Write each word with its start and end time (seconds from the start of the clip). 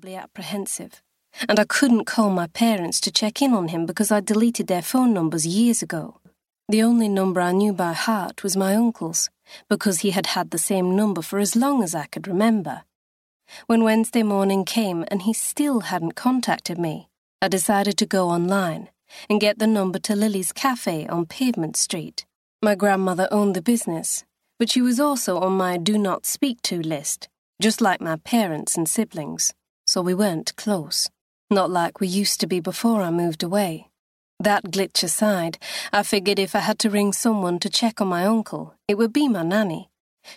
terribly 0.00 0.16
apprehensive, 0.16 1.02
and 1.46 1.60
I 1.60 1.64
couldn't 1.64 2.06
call 2.06 2.30
my 2.30 2.46
parents 2.46 3.00
to 3.00 3.10
check 3.10 3.42
in 3.42 3.52
on 3.52 3.68
him 3.68 3.84
because 3.84 4.10
I'd 4.10 4.24
deleted 4.24 4.66
their 4.66 4.82
phone 4.82 5.12
numbers 5.12 5.46
years 5.46 5.82
ago. 5.82 6.20
The 6.70 6.82
only 6.82 7.08
number 7.08 7.40
I 7.40 7.52
knew 7.52 7.74
by 7.74 7.92
heart 7.92 8.42
was 8.42 8.56
my 8.56 8.74
uncle's, 8.74 9.28
because 9.68 10.00
he 10.00 10.12
had 10.12 10.28
had 10.28 10.50
the 10.50 10.58
same 10.58 10.96
number 10.96 11.20
for 11.20 11.38
as 11.38 11.54
long 11.54 11.82
as 11.82 11.94
I 11.94 12.06
could 12.06 12.26
remember. 12.26 12.84
When 13.66 13.84
Wednesday 13.84 14.22
morning 14.22 14.64
came 14.64 15.04
and 15.10 15.22
he 15.22 15.34
still 15.34 15.80
hadn't 15.80 16.14
contacted 16.14 16.78
me, 16.78 17.08
I 17.42 17.48
decided 17.48 17.98
to 17.98 18.06
go 18.06 18.30
online 18.30 18.88
and 19.28 19.40
get 19.40 19.58
the 19.58 19.66
number 19.66 19.98
to 19.98 20.16
Lily's 20.16 20.52
Cafe 20.52 21.06
on 21.08 21.26
Pavement 21.26 21.76
Street. 21.76 22.24
My 22.62 22.74
grandmother 22.74 23.28
owned 23.30 23.54
the 23.54 23.62
business, 23.62 24.24
but 24.58 24.70
she 24.70 24.80
was 24.80 24.98
also 24.98 25.38
on 25.40 25.52
my 25.52 25.76
do 25.76 25.98
not 25.98 26.24
speak 26.24 26.62
to 26.62 26.80
list, 26.80 27.28
just 27.60 27.80
like 27.80 28.00
my 28.00 28.16
parents 28.16 28.76
and 28.76 28.88
siblings, 28.88 29.52
so 29.90 30.00
we 30.00 30.14
weren't 30.14 30.54
close. 30.54 31.10
Not 31.50 31.68
like 31.68 31.98
we 31.98 32.06
used 32.06 32.38
to 32.40 32.46
be 32.46 32.60
before 32.60 33.02
I 33.02 33.10
moved 33.10 33.42
away. 33.42 33.88
That 34.38 34.66
glitch 34.66 35.02
aside, 35.02 35.58
I 35.92 36.04
figured 36.04 36.38
if 36.38 36.54
I 36.54 36.60
had 36.60 36.78
to 36.80 36.90
ring 36.90 37.12
someone 37.12 37.58
to 37.58 37.68
check 37.68 38.00
on 38.00 38.06
my 38.06 38.24
uncle, 38.24 38.74
it 38.86 38.96
would 38.96 39.12
be 39.12 39.26
my 39.26 39.42
nanny. 39.42 39.90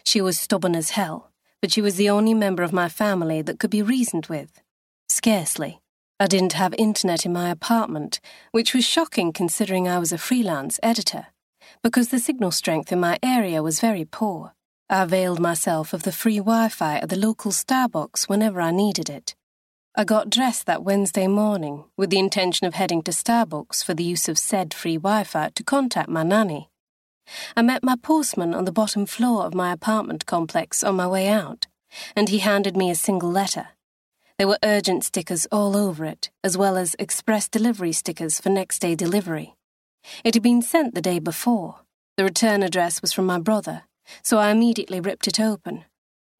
She 0.03 0.21
was 0.21 0.39
stubborn 0.39 0.75
as 0.75 0.89
hell, 0.89 1.29
but 1.61 1.71
she 1.71 1.83
was 1.83 1.97
the 1.97 2.09
only 2.09 2.33
member 2.33 2.63
of 2.63 2.73
my 2.73 2.89
family 2.89 3.43
that 3.43 3.59
could 3.59 3.69
be 3.69 3.83
reasoned 3.83 4.25
with. 4.25 4.59
Scarcely. 5.07 5.81
I 6.19 6.25
didn't 6.25 6.53
have 6.53 6.73
internet 6.79 7.23
in 7.23 7.33
my 7.33 7.51
apartment, 7.51 8.19
which 8.51 8.73
was 8.73 8.85
shocking 8.85 9.33
considering 9.33 9.87
I 9.87 9.99
was 9.99 10.11
a 10.11 10.17
freelance 10.17 10.79
editor, 10.81 11.27
because 11.83 12.09
the 12.09 12.19
signal 12.19 12.51
strength 12.51 12.91
in 12.91 12.99
my 12.99 13.19
area 13.21 13.61
was 13.61 13.79
very 13.79 14.05
poor. 14.05 14.55
I 14.89 15.03
availed 15.03 15.39
myself 15.39 15.93
of 15.93 16.03
the 16.03 16.11
free 16.11 16.37
Wi 16.37 16.69
Fi 16.69 16.97
at 16.97 17.09
the 17.09 17.17
local 17.17 17.51
Starbucks 17.51 18.27
whenever 18.27 18.59
I 18.59 18.71
needed 18.71 19.09
it. 19.11 19.35
I 19.95 20.05
got 20.05 20.31
dressed 20.31 20.65
that 20.65 20.83
Wednesday 20.83 21.27
morning 21.27 21.83
with 21.95 22.09
the 22.09 22.17
intention 22.17 22.65
of 22.65 22.73
heading 22.73 23.03
to 23.03 23.11
Starbucks 23.11 23.85
for 23.85 23.93
the 23.93 24.03
use 24.03 24.27
of 24.27 24.39
said 24.39 24.73
free 24.73 24.95
Wi 24.97 25.23
Fi 25.23 25.49
to 25.53 25.63
contact 25.63 26.09
my 26.09 26.23
nanny. 26.23 26.71
I 27.55 27.61
met 27.61 27.83
my 27.83 27.95
postman 27.95 28.55
on 28.55 28.65
the 28.65 28.71
bottom 28.71 29.05
floor 29.05 29.45
of 29.45 29.53
my 29.53 29.71
apartment 29.71 30.25
complex 30.25 30.83
on 30.83 30.95
my 30.95 31.05
way 31.05 31.27
out, 31.27 31.67
and 32.15 32.29
he 32.29 32.39
handed 32.39 32.75
me 32.75 32.89
a 32.89 32.95
single 32.95 33.29
letter. 33.29 33.67
There 34.39 34.47
were 34.47 34.57
urgent 34.63 35.03
stickers 35.03 35.45
all 35.51 35.77
over 35.77 36.05
it, 36.05 36.31
as 36.43 36.57
well 36.57 36.75
as 36.75 36.95
express 36.97 37.47
delivery 37.47 37.91
stickers 37.91 38.39
for 38.39 38.49
next 38.49 38.79
day 38.79 38.95
delivery. 38.95 39.53
It 40.23 40.33
had 40.33 40.41
been 40.41 40.63
sent 40.63 40.95
the 40.95 41.01
day 41.01 41.19
before. 41.19 41.81
The 42.17 42.23
return 42.23 42.63
address 42.63 42.99
was 43.03 43.13
from 43.13 43.27
my 43.27 43.37
brother, 43.37 43.83
so 44.23 44.39
I 44.39 44.49
immediately 44.49 44.99
ripped 44.99 45.27
it 45.27 45.39
open 45.39 45.85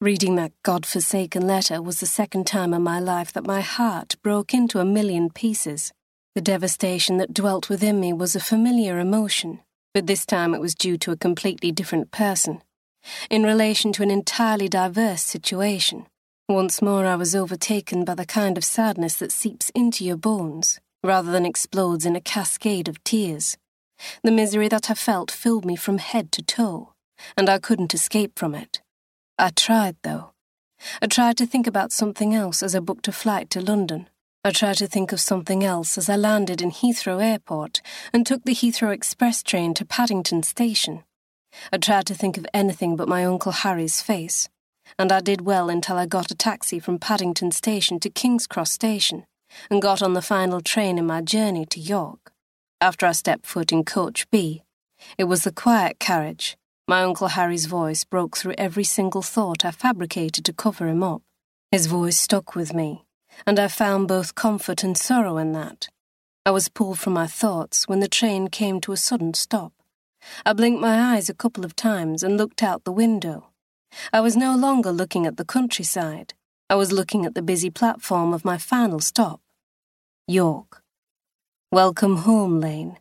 Reading 0.03 0.35
that 0.35 0.51
god-forsaken 0.63 1.47
letter 1.47 1.81
was 1.81 2.01
the 2.01 2.05
second 2.05 2.45
time 2.45 2.73
in 2.73 2.81
my 2.81 2.99
life 2.99 3.31
that 3.31 3.47
my 3.47 3.61
heart 3.61 4.17
broke 4.21 4.53
into 4.53 4.79
a 4.79 4.83
million 4.83 5.29
pieces. 5.29 5.93
The 6.35 6.41
devastation 6.41 7.19
that 7.19 7.33
dwelt 7.33 7.69
within 7.69 8.01
me 8.01 8.11
was 8.11 8.35
a 8.35 8.41
familiar 8.41 8.99
emotion, 8.99 9.61
but 9.93 10.05
this 10.05 10.25
time 10.25 10.53
it 10.53 10.59
was 10.59 10.75
due 10.75 10.97
to 10.97 11.11
a 11.11 11.15
completely 11.15 11.71
different 11.71 12.11
person. 12.11 12.61
In 13.29 13.43
relation 13.43 13.93
to 13.93 14.03
an 14.03 14.11
entirely 14.11 14.67
diverse 14.67 15.23
situation, 15.23 16.07
once 16.49 16.81
more 16.81 17.05
I 17.05 17.15
was 17.15 17.33
overtaken 17.33 18.03
by 18.03 18.15
the 18.15 18.25
kind 18.25 18.57
of 18.57 18.65
sadness 18.65 19.15
that 19.19 19.31
seeps 19.31 19.69
into 19.73 20.03
your 20.03 20.17
bones, 20.17 20.81
rather 21.01 21.31
than 21.31 21.45
explodes 21.45 22.05
in 22.05 22.17
a 22.17 22.19
cascade 22.19 22.89
of 22.89 23.01
tears. 23.05 23.55
The 24.21 24.31
misery 24.31 24.67
that 24.67 24.91
I 24.91 24.95
felt 24.95 25.31
filled 25.31 25.63
me 25.63 25.77
from 25.77 25.99
head 25.99 26.33
to 26.33 26.43
toe, 26.43 26.91
and 27.37 27.47
I 27.47 27.57
couldn't 27.57 27.93
escape 27.93 28.37
from 28.37 28.53
it. 28.53 28.81
I 29.37 29.49
tried, 29.49 29.95
though. 30.03 30.33
I 31.01 31.07
tried 31.07 31.37
to 31.37 31.45
think 31.45 31.65
about 31.65 31.91
something 31.91 32.35
else 32.35 32.61
as 32.61 32.75
I 32.75 32.79
booked 32.79 33.07
a 33.07 33.11
flight 33.11 33.49
to 33.51 33.61
London. 33.61 34.09
I 34.45 34.51
tried 34.51 34.77
to 34.77 34.87
think 34.87 35.11
of 35.11 35.21
something 35.21 35.63
else 35.63 35.97
as 35.97 36.09
I 36.09 36.17
landed 36.17 36.61
in 36.61 36.69
Heathrow 36.69 37.23
Airport 37.23 37.81
and 38.11 38.25
took 38.25 38.43
the 38.43 38.53
Heathrow 38.53 38.93
Express 38.93 39.41
train 39.41 39.73
to 39.75 39.85
Paddington 39.85 40.43
Station. 40.43 41.03
I 41.71 41.77
tried 41.77 42.05
to 42.07 42.13
think 42.13 42.37
of 42.37 42.45
anything 42.53 42.95
but 42.95 43.07
my 43.07 43.23
Uncle 43.25 43.53
Harry's 43.53 44.01
face, 44.01 44.49
and 44.99 45.11
I 45.11 45.21
did 45.21 45.41
well 45.41 45.69
until 45.69 45.97
I 45.97 46.05
got 46.05 46.31
a 46.31 46.35
taxi 46.35 46.79
from 46.79 46.99
Paddington 46.99 47.51
Station 47.51 47.99
to 48.01 48.09
King's 48.09 48.45
Cross 48.45 48.71
Station 48.71 49.25
and 49.69 49.81
got 49.81 50.01
on 50.01 50.13
the 50.13 50.21
final 50.21 50.61
train 50.61 50.97
in 50.97 51.05
my 51.05 51.21
journey 51.21 51.65
to 51.67 51.79
York. 51.79 52.33
After 52.81 53.05
I 53.05 53.13
stepped 53.13 53.45
foot 53.45 53.71
in 53.71 53.85
coach 53.85 54.29
B, 54.29 54.63
it 55.17 55.23
was 55.23 55.43
the 55.43 55.51
quiet 55.51 55.99
carriage, 55.99 56.57
my 56.87 57.03
Uncle 57.03 57.29
Harry's 57.29 57.65
voice 57.65 58.03
broke 58.03 58.35
through 58.35 58.55
every 58.57 58.83
single 58.83 59.21
thought 59.21 59.63
I 59.63 59.71
fabricated 59.71 60.43
to 60.45 60.53
cover 60.53 60.87
him 60.87 61.01
up. 61.01 61.21
His 61.71 61.87
voice 61.87 62.17
stuck 62.17 62.55
with 62.55 62.73
me, 62.73 63.05
and 63.47 63.57
I 63.57 63.67
found 63.67 64.07
both 64.07 64.35
comfort 64.35 64.83
and 64.83 64.97
sorrow 64.97 65.37
in 65.37 65.53
that. 65.53 65.87
I 66.45 66.51
was 66.51 66.67
pulled 66.67 66.99
from 66.99 67.13
my 67.13 67.27
thoughts 67.27 67.87
when 67.87 68.01
the 68.01 68.09
train 68.09 68.49
came 68.49 68.81
to 68.81 68.91
a 68.91 68.97
sudden 68.97 69.33
stop. 69.33 69.71
I 70.45 70.53
blinked 70.53 70.81
my 70.81 71.15
eyes 71.15 71.29
a 71.29 71.33
couple 71.33 71.63
of 71.63 71.75
times 71.75 72.21
and 72.21 72.37
looked 72.37 72.61
out 72.61 72.83
the 72.83 72.91
window. 72.91 73.49
I 74.11 74.19
was 74.19 74.35
no 74.35 74.55
longer 74.55 74.91
looking 74.91 75.25
at 75.25 75.37
the 75.37 75.45
countryside. 75.45 76.33
I 76.69 76.75
was 76.75 76.91
looking 76.91 77.25
at 77.25 77.33
the 77.33 77.41
busy 77.41 77.69
platform 77.69 78.33
of 78.33 78.43
my 78.43 78.57
final 78.57 78.99
stop. 78.99 79.39
York. 80.27 80.81
Welcome 81.71 82.17
home, 82.17 82.59
Lane. 82.59 82.97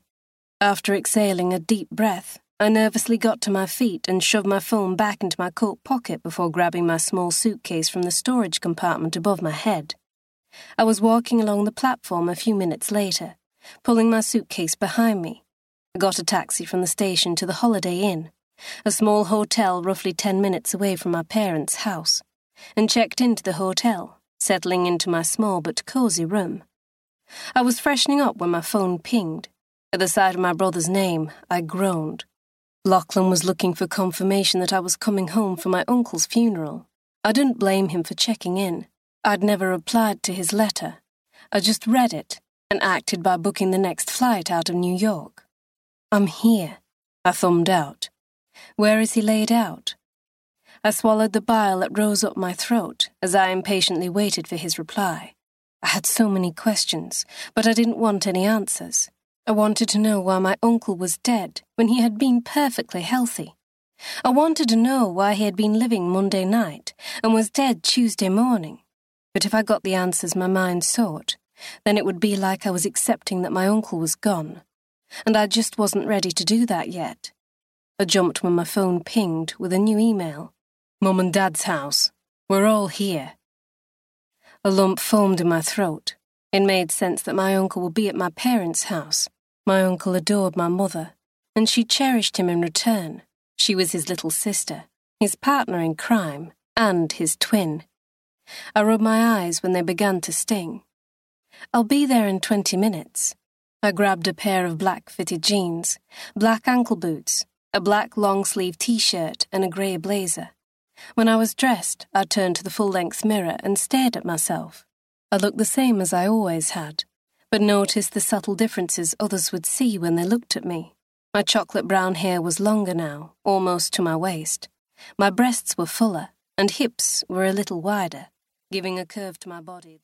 After 0.61 0.95
exhaling 0.95 1.53
a 1.53 1.59
deep 1.59 1.91
breath, 1.91 2.39
I 2.61 2.69
nervously 2.69 3.19
got 3.19 3.41
to 3.43 3.51
my 3.51 3.67
feet 3.67 4.07
and 4.09 4.23
shoved 4.23 4.47
my 4.47 4.61
phone 4.61 4.95
back 4.95 5.23
into 5.23 5.37
my 5.39 5.51
coat 5.51 5.81
pocket 5.85 6.23
before 6.23 6.51
grabbing 6.51 6.87
my 6.87 6.97
small 6.97 7.31
suitcase 7.33 7.89
from 7.89 8.03
the 8.03 8.11
storage 8.11 8.61
compartment 8.61 9.17
above 9.17 9.43
my 9.43 9.51
head. 9.51 9.97
I 10.79 10.85
was 10.85 11.01
walking 11.01 11.41
along 11.41 11.65
the 11.65 11.73
platform 11.73 12.29
a 12.29 12.37
few 12.37 12.55
minutes 12.55 12.93
later, 12.93 13.37
pulling 13.83 14.11
my 14.11 14.21
suitcase 14.21 14.75
behind 14.75 15.23
me. 15.23 15.43
I 15.95 15.99
got 15.99 16.19
a 16.19 16.25
taxi 16.25 16.65
from 16.65 16.83
the 16.83 16.87
station 16.87 17.35
to 17.37 17.47
the 17.47 17.55
Holiday 17.55 17.99
Inn, 17.99 18.31
a 18.85 18.93
small 18.93 19.25
hotel 19.25 19.83
roughly 19.83 20.13
ten 20.13 20.41
minutes 20.41 20.73
away 20.73 20.95
from 20.95 21.11
my 21.11 21.23
parents' 21.23 21.77
house, 21.77 22.23
and 22.77 22.89
checked 22.89 23.21
into 23.21 23.43
the 23.43 23.55
hotel, 23.55 24.21
settling 24.39 24.87
into 24.87 25.11
my 25.11 25.23
small 25.23 25.61
but 25.61 25.85
cosy 25.85 26.25
room. 26.25 26.63
I 27.55 27.63
was 27.63 27.81
freshening 27.81 28.21
up 28.21 28.37
when 28.37 28.51
my 28.51 28.61
phone 28.61 28.99
pinged. 28.99 29.49
At 29.93 30.01
the 30.01 30.09
sight 30.09 30.35
of 30.35 30.41
my 30.41 30.53
brother's 30.53 30.89
name, 30.89 31.31
I 31.51 31.61
groaned. 31.61 32.25
Lachlan 32.85 33.31
was 33.31 33.45
looking 33.45 33.75
for 33.75 33.87
confirmation 33.87 34.59
that 34.59 34.73
I 34.73 34.81
was 34.81 34.97
coming 34.97 35.29
home 35.29 35.57
for 35.57 35.69
my 35.69 35.85
uncle's 35.87 36.27
funeral. 36.27 36.89
I 37.23 37.31
didn't 37.31 37.61
blame 37.61 37.91
him 37.91 38.03
for 38.03 38.15
checking 38.15 38.57
in. 38.57 38.89
I'd 39.23 39.45
never 39.45 39.69
replied 39.69 40.25
to 40.25 40.33
his 40.33 40.53
letter. 40.53 40.97
I 41.53 41.61
just 41.61 41.87
read 41.87 42.13
it 42.13 42.41
and 42.69 42.83
acted 42.83 43.23
by 43.23 43.37
booking 43.37 43.71
the 43.71 43.79
next 43.79 44.11
flight 44.11 44.51
out 44.51 44.69
of 44.69 44.75
New 44.75 44.93
York. 44.93 45.45
I'm 46.11 46.27
here, 46.27 46.79
I 47.25 47.31
thumbed 47.31 47.71
out. 47.71 48.11
Where 48.75 49.01
is 49.01 49.13
he 49.13 49.23
laid 49.23 49.53
out? 49.53 49.95
I 50.83 50.91
swallowed 50.91 51.35
the 51.35 51.41
bile 51.41 51.79
that 51.81 51.97
rose 51.97 52.25
up 52.25 52.37
my 52.37 52.53
throat 52.53 53.11
as 53.23 53.37
I 53.37 53.51
impatiently 53.51 54.09
waited 54.09 54.49
for 54.49 54.57
his 54.57 54.77
reply. 54.77 55.35
I 55.85 55.87
had 55.87 56.05
so 56.05 56.29
many 56.29 56.51
questions, 56.51 57.25
but 57.55 57.65
I 57.65 57.75
didn't 57.75 57.99
want 57.99 58.27
any 58.27 58.45
answers. 58.45 59.09
I 59.45 59.51
wanted 59.51 59.89
to 59.89 59.99
know 59.99 60.21
why 60.21 60.39
my 60.39 60.57
uncle 60.63 60.97
was 60.97 61.19
dead 61.19 61.63
when 61.75 61.89
he 61.89 62.01
had 62.01 62.17
been 62.17 62.43
perfectly 62.43 63.03
healthy. 63.03 63.55
I 64.25 64.31
wanted 64.31 64.69
to 64.69 64.77
know 64.77 65.09
why 65.09 65.35
he 65.35 65.45
had 65.45 65.57
been 65.57 65.81
living 65.81 66.09
Monday 66.09 66.45
night 66.45 66.95
and 67.25 67.35
was 67.35 67.51
dead 67.51 67.83
Tuesday 67.83 68.29
morning. 68.29 68.83
But 69.35 69.45
if 69.45 69.53
I 69.53 69.65
got 69.65 69.83
the 69.83 69.95
answers 69.95 70.37
my 70.37 70.47
mind 70.47 70.85
sought, 70.85 71.37
then 71.85 71.99
it 71.99 72.05
would 72.05 72.21
be 72.21 72.37
like 72.37 72.67
I 72.67 72.71
was 72.71 72.87
accepting 72.87 73.43
that 73.43 73.53
my 73.53 73.67
uncle 73.67 73.99
was 73.99 74.15
gone. 74.15 74.63
And 75.27 75.37
I 75.37 75.49
just 75.49 75.77
wasn't 75.77 76.07
ready 76.07 76.31
to 76.31 76.45
do 76.45 76.65
that 76.67 76.89
yet. 76.91 77.33
I 77.99 78.05
jumped 78.05 78.45
when 78.45 78.53
my 78.53 78.65
phone 78.65 79.03
pinged 79.03 79.55
with 79.59 79.73
a 79.73 79.79
new 79.79 79.99
email. 79.99 80.55
Mum 81.01 81.19
and 81.19 81.33
Dad's 81.33 81.65
house. 81.65 82.13
We're 82.49 82.67
all 82.67 82.89
here. 82.89 83.33
A 84.65 84.71
lump 84.71 85.01
formed 85.01 85.41
in 85.41 85.49
my 85.49 85.63
throat. 85.63 86.15
It 86.53 86.61
made 86.61 86.91
sense 86.93 87.23
that 87.23 87.35
my 87.35 87.57
uncle 87.57 87.83
would 87.83 87.95
be 87.95 88.09
at 88.09 88.15
my 88.15 88.31
parents' 88.31 88.85
house. 88.85 89.29
My 89.65 89.83
uncle 89.83 90.15
adored 90.15 90.57
my 90.57 90.69
mother, 90.69 91.13
and 91.55 91.69
she 91.69 91.85
cherished 91.85 92.37
him 92.37 92.49
in 92.49 92.61
return. 92.61 93.23
She 93.57 93.75
was 93.75 93.93
his 93.93 94.09
little 94.09 94.31
sister, 94.31 94.85
his 95.21 95.37
partner 95.37 95.79
in 95.79 95.95
crime, 95.95 96.53
and 96.77 97.13
his 97.13 97.37
twin. 97.37 97.85
I 98.75 98.83
rubbed 98.83 99.05
my 99.05 99.41
eyes 99.41 99.63
when 99.63 99.73
they 99.73 99.83
began 99.83 100.21
to 100.23 100.33
sting. 100.33 100.83
I'll 101.73 101.85
be 101.85 102.07
there 102.07 102.27
in 102.27 102.41
twenty 102.41 102.77
minutes. 102.77 103.37
I 103.85 103.93
grabbed 103.93 104.27
a 104.27 104.35
pair 104.35 104.67
of 104.67 104.79
black 104.79 105.11
fitted 105.11 105.43
jeans, 105.43 105.99
black 106.35 106.67
ankle 106.67 106.97
boots, 106.97 107.45
a 107.73 107.81
black 107.81 108.17
long 108.17 108.45
sleeve 108.45 108.79
t 108.79 108.99
shirt, 108.99 109.47
and 109.53 109.65
a 109.65 109.69
grey 109.69 109.97
blazer. 109.97 110.51
When 111.15 111.29
I 111.29 111.37
was 111.37 111.55
dressed, 111.55 112.07
I 112.13 112.25
turned 112.25 112.57
to 112.57 112.65
the 112.65 112.71
full 112.71 112.89
length 112.89 113.25
mirror 113.25 113.57
and 113.61 113.79
stared 113.79 114.17
at 114.17 114.25
myself. 114.25 114.85
I 115.31 115.37
looked 115.37 115.59
the 115.59 115.65
same 115.65 116.01
as 116.01 116.13
I 116.13 116.27
always 116.27 116.71
had, 116.71 117.05
but 117.53 117.61
noticed 117.61 118.15
the 118.15 118.21
subtle 118.21 118.55
differences 118.55 119.15
others 119.21 119.53
would 119.53 119.67
see 119.67 119.99
when 119.99 120.15
they 120.15 120.25
looked 120.25 120.57
at 120.57 120.65
me. 120.65 120.95
My 121.35 121.43
chocolate 121.43 121.87
brown 121.87 122.15
hair 122.15 122.41
was 122.41 122.59
longer 122.59 122.95
now, 122.95 123.35
almost 123.45 123.93
to 123.93 124.03
my 124.03 124.17
waist. 124.17 124.71
My 125.19 125.29
breasts 125.29 125.77
were 125.77 125.85
fuller, 125.85 126.31
and 126.57 126.71
hips 126.71 127.23
were 127.29 127.45
a 127.45 127.53
little 127.53 127.83
wider, 127.83 128.29
giving 128.73 128.99
a 128.99 129.05
curve 129.05 129.39
to 129.41 129.51
my 129.51 129.61
body. 129.61 130.01